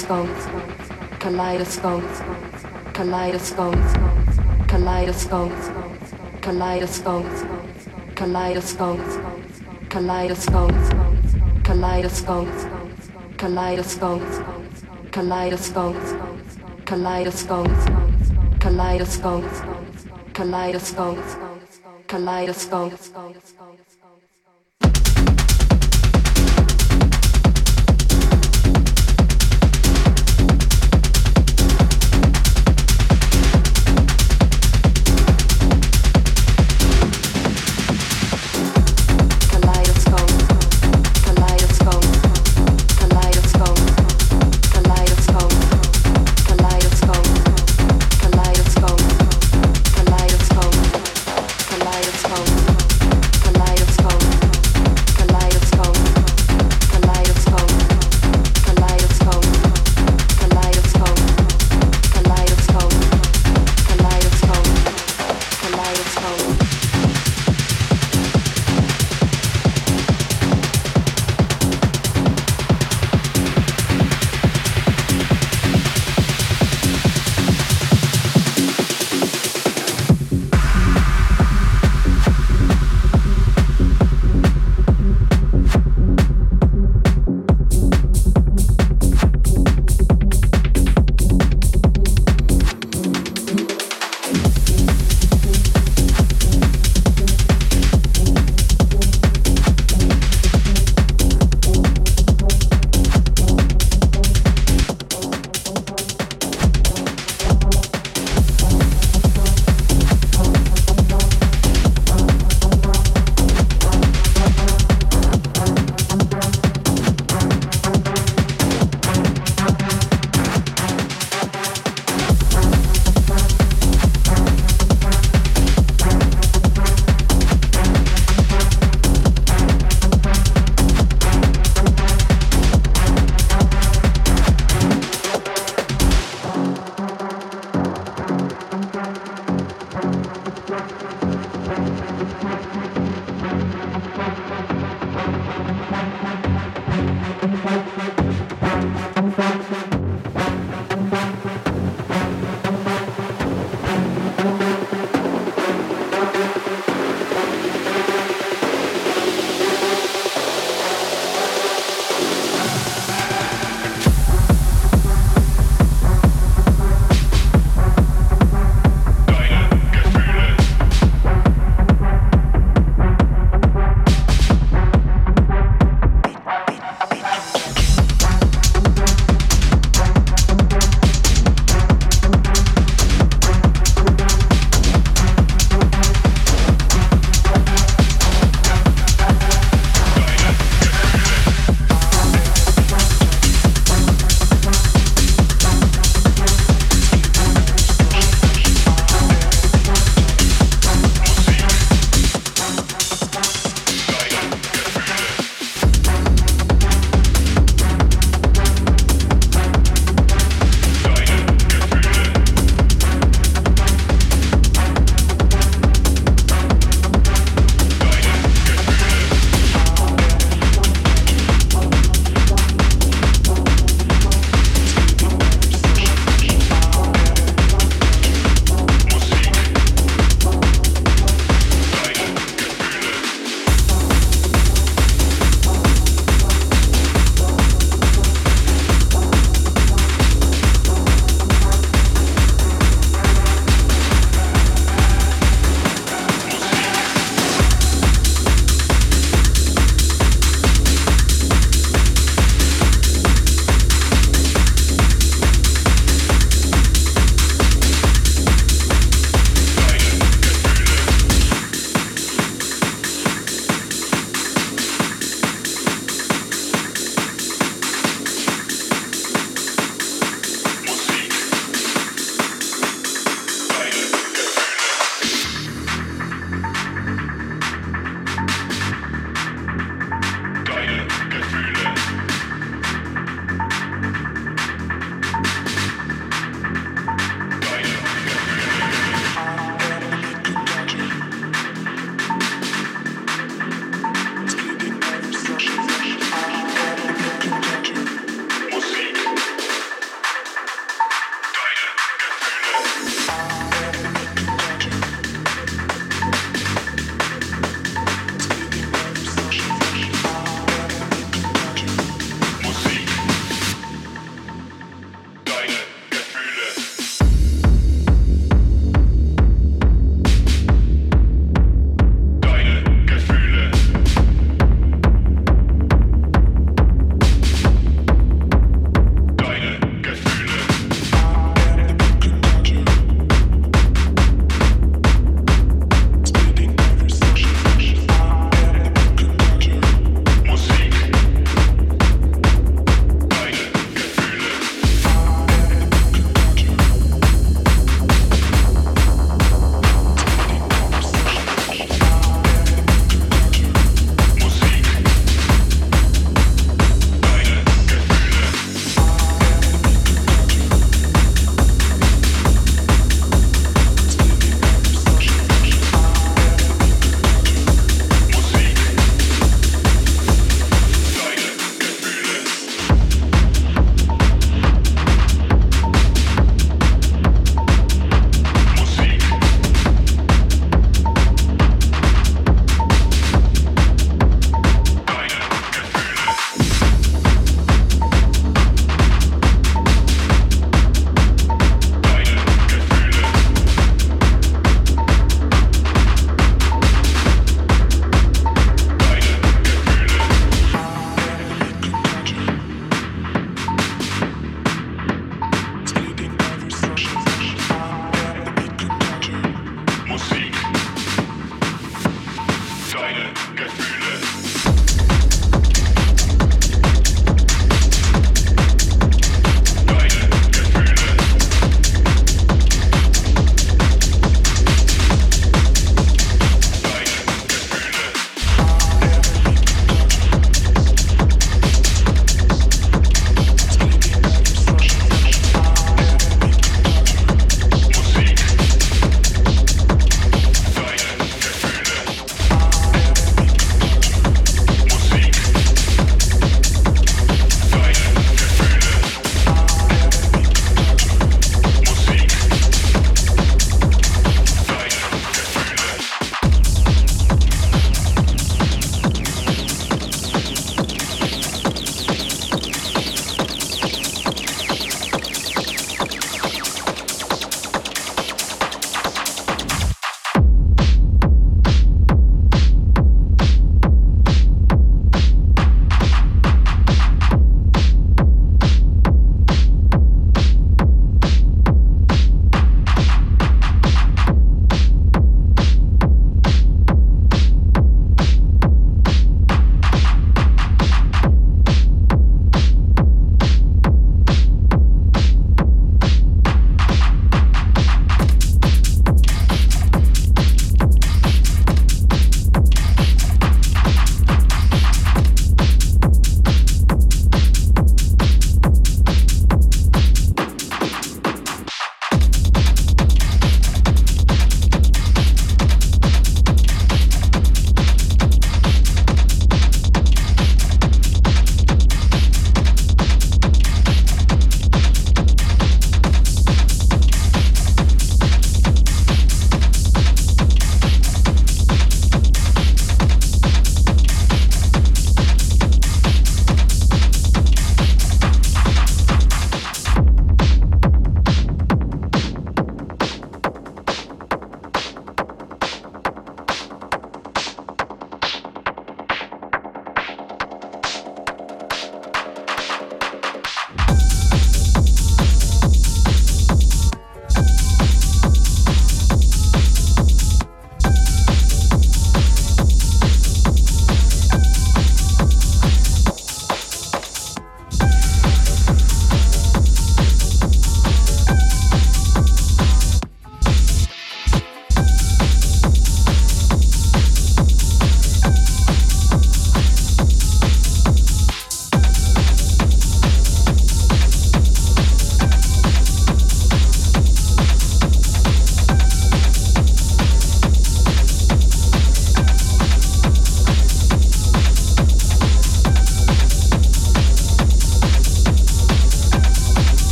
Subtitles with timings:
[0.00, 2.08] kaleidoscope,
[2.94, 3.76] kaleidoscope,
[4.70, 5.54] kaleidoscope,
[8.14, 9.02] kaleidoscope, kaleidoscope,
[9.88, 10.74] kaleidoscope,
[11.62, 12.50] kaleidoscope,
[13.36, 14.30] kaleidoscope,
[16.88, 17.76] kaleidoscope,
[18.58, 19.50] kaleidoscope,
[20.32, 21.20] kaleidoscope,
[22.06, 22.94] kaleidoscope.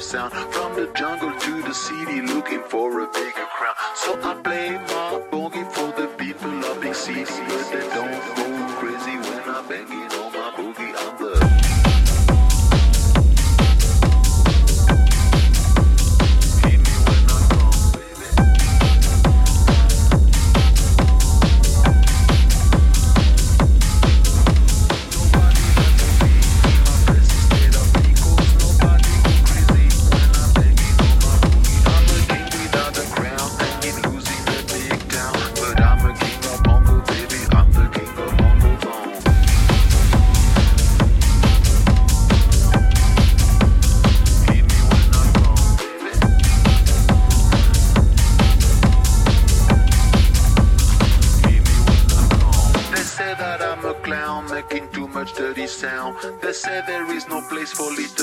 [0.00, 0.32] of sound.
[0.52, 3.76] From the jungle to the city, looking for a bigger crowd.
[3.94, 8.46] So I play my boogie for the people of big city, but they don't go
[8.80, 10.39] crazy when I bang it on my
[57.70, 58.19] peacefully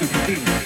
[0.00, 0.59] Thank you.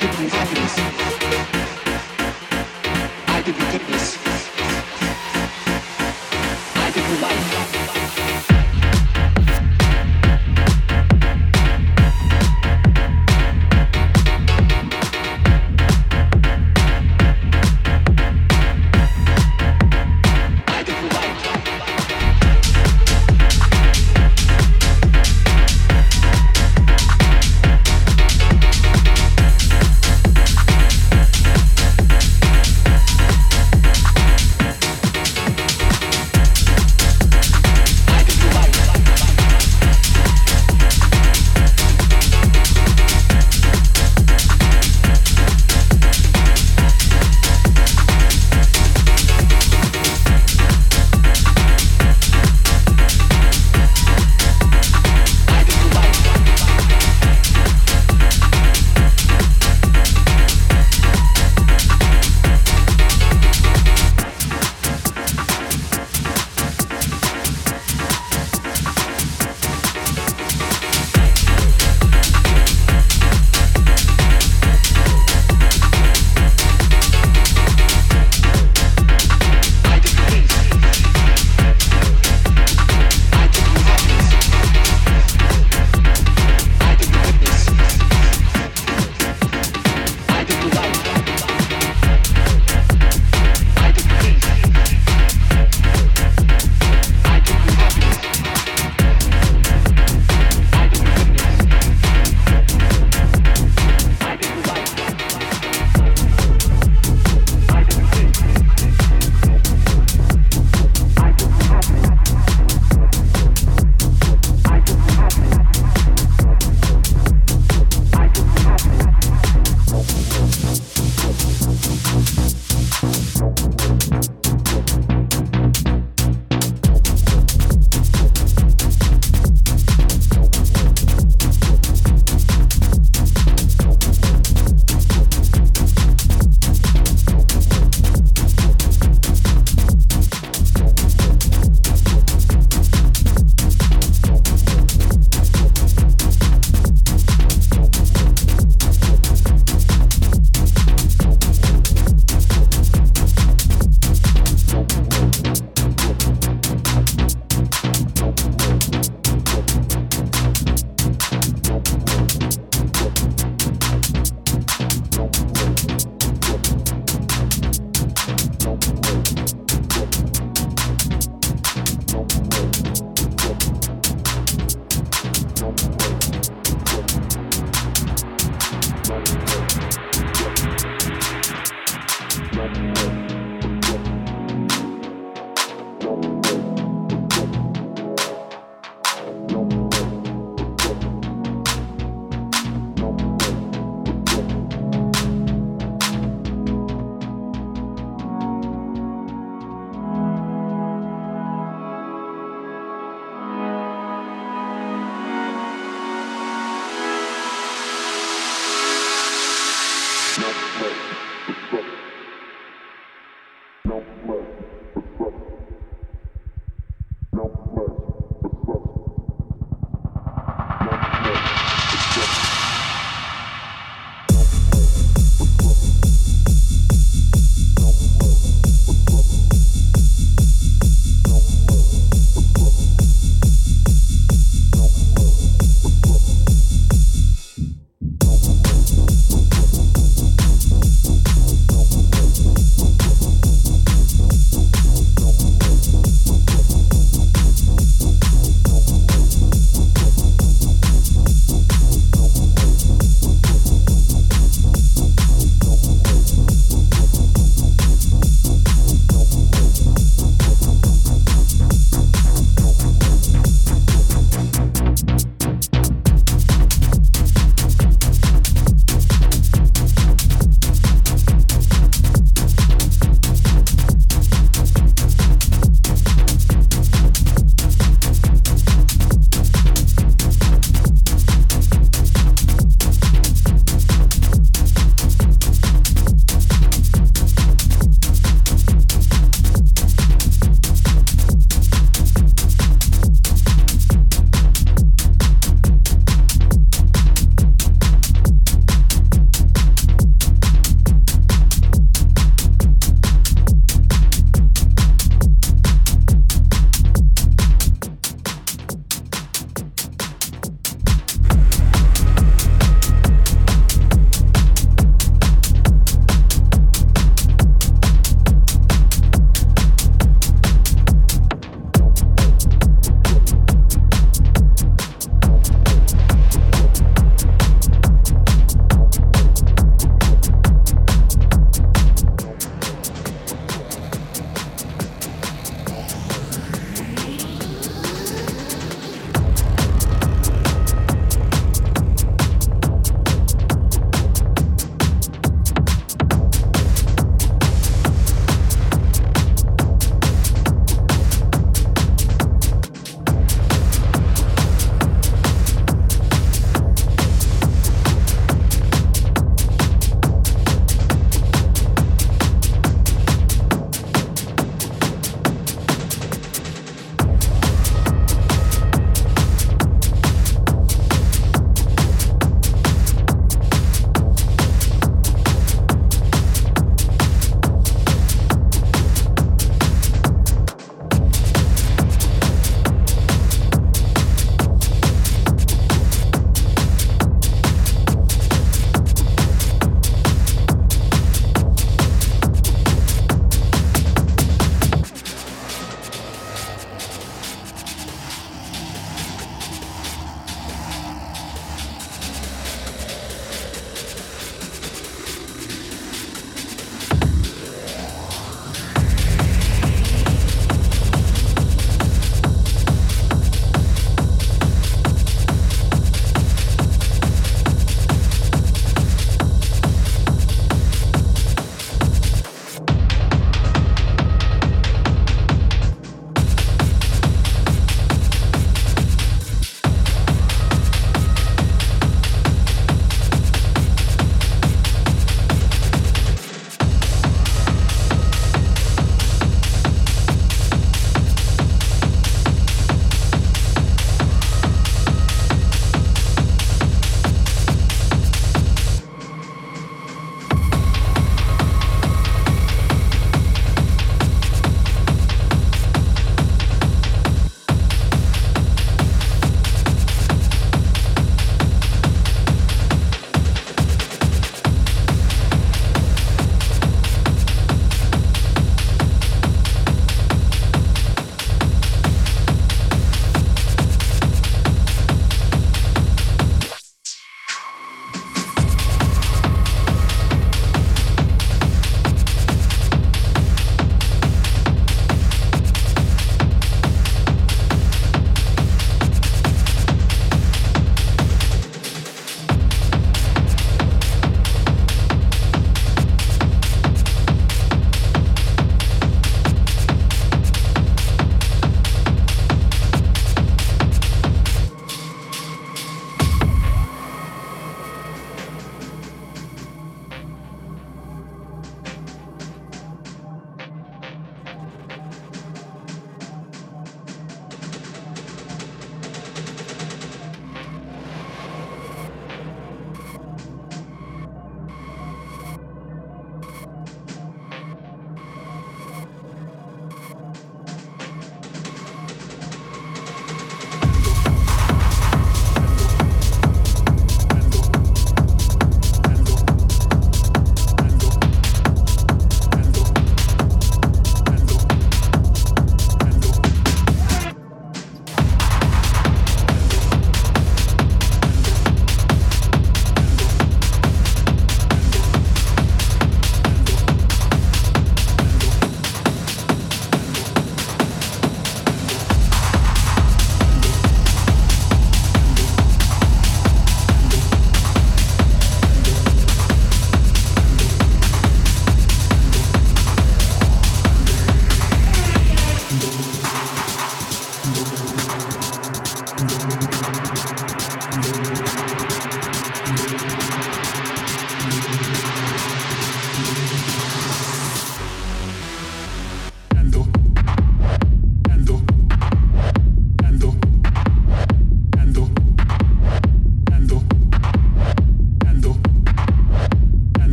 [0.00, 0.99] give me happiness.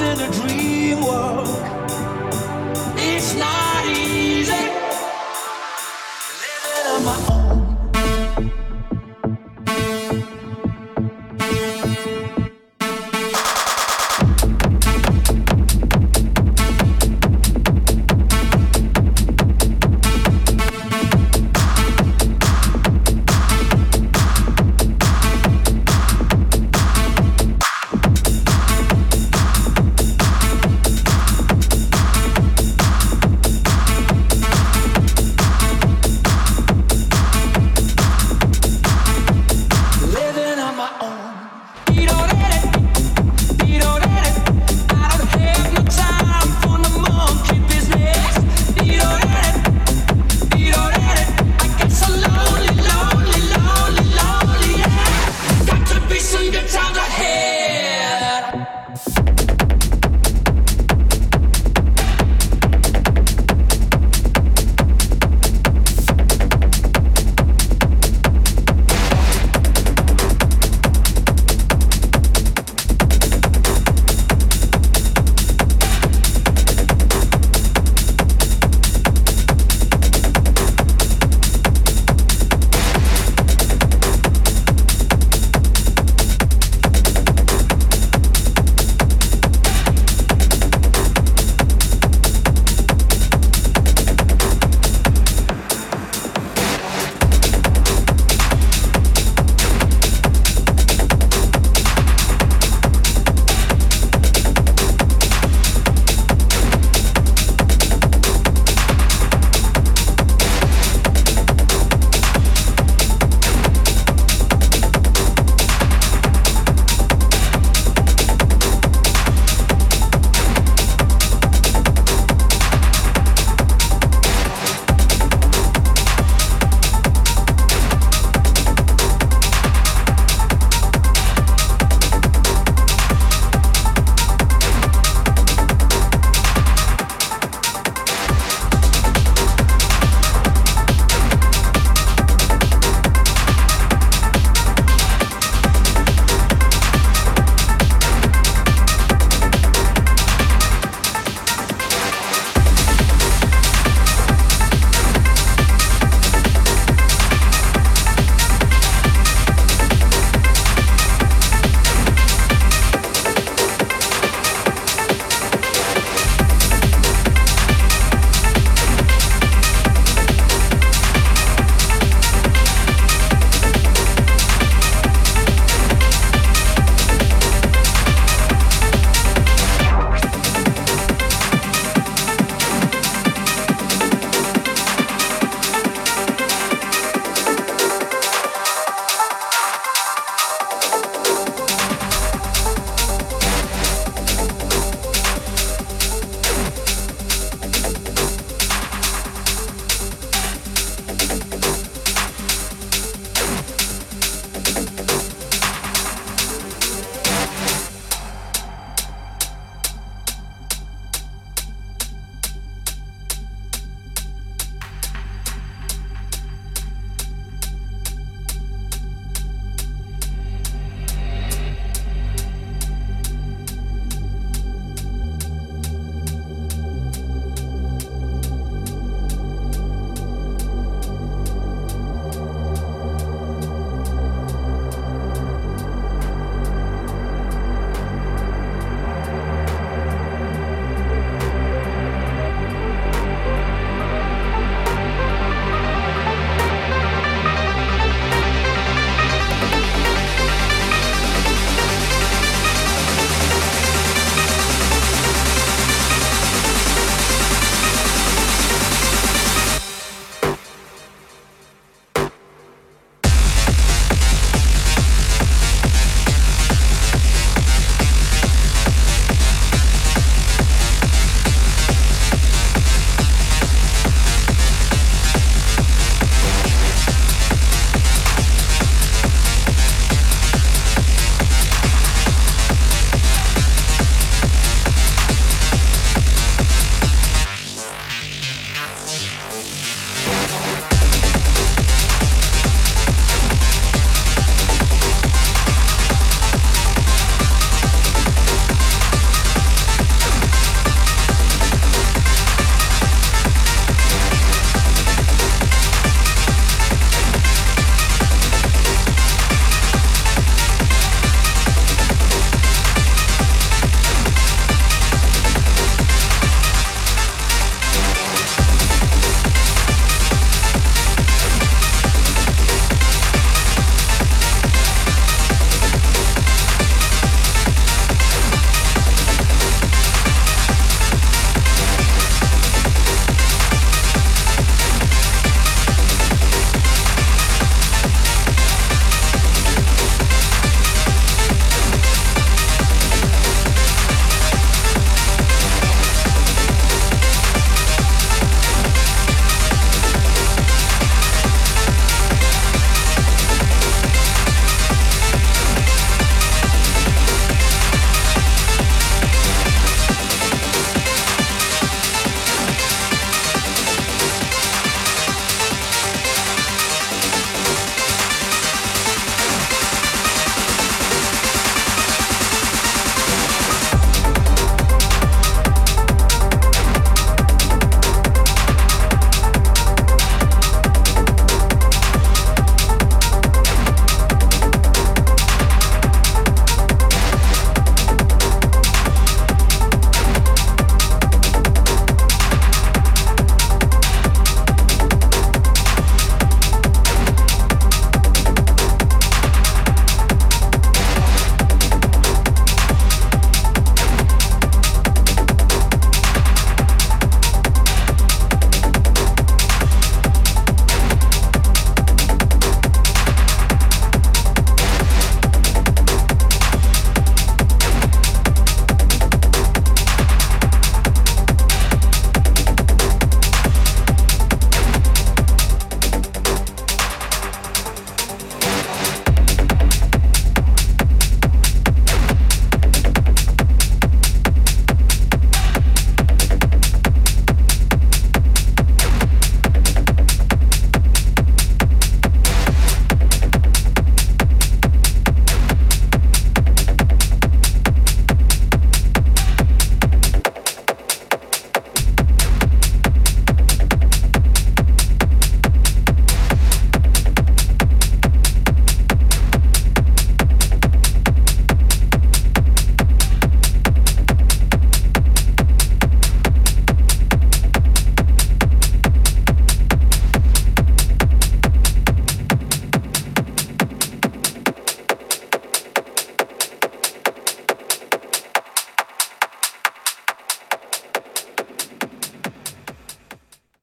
[0.00, 0.55] In a dream.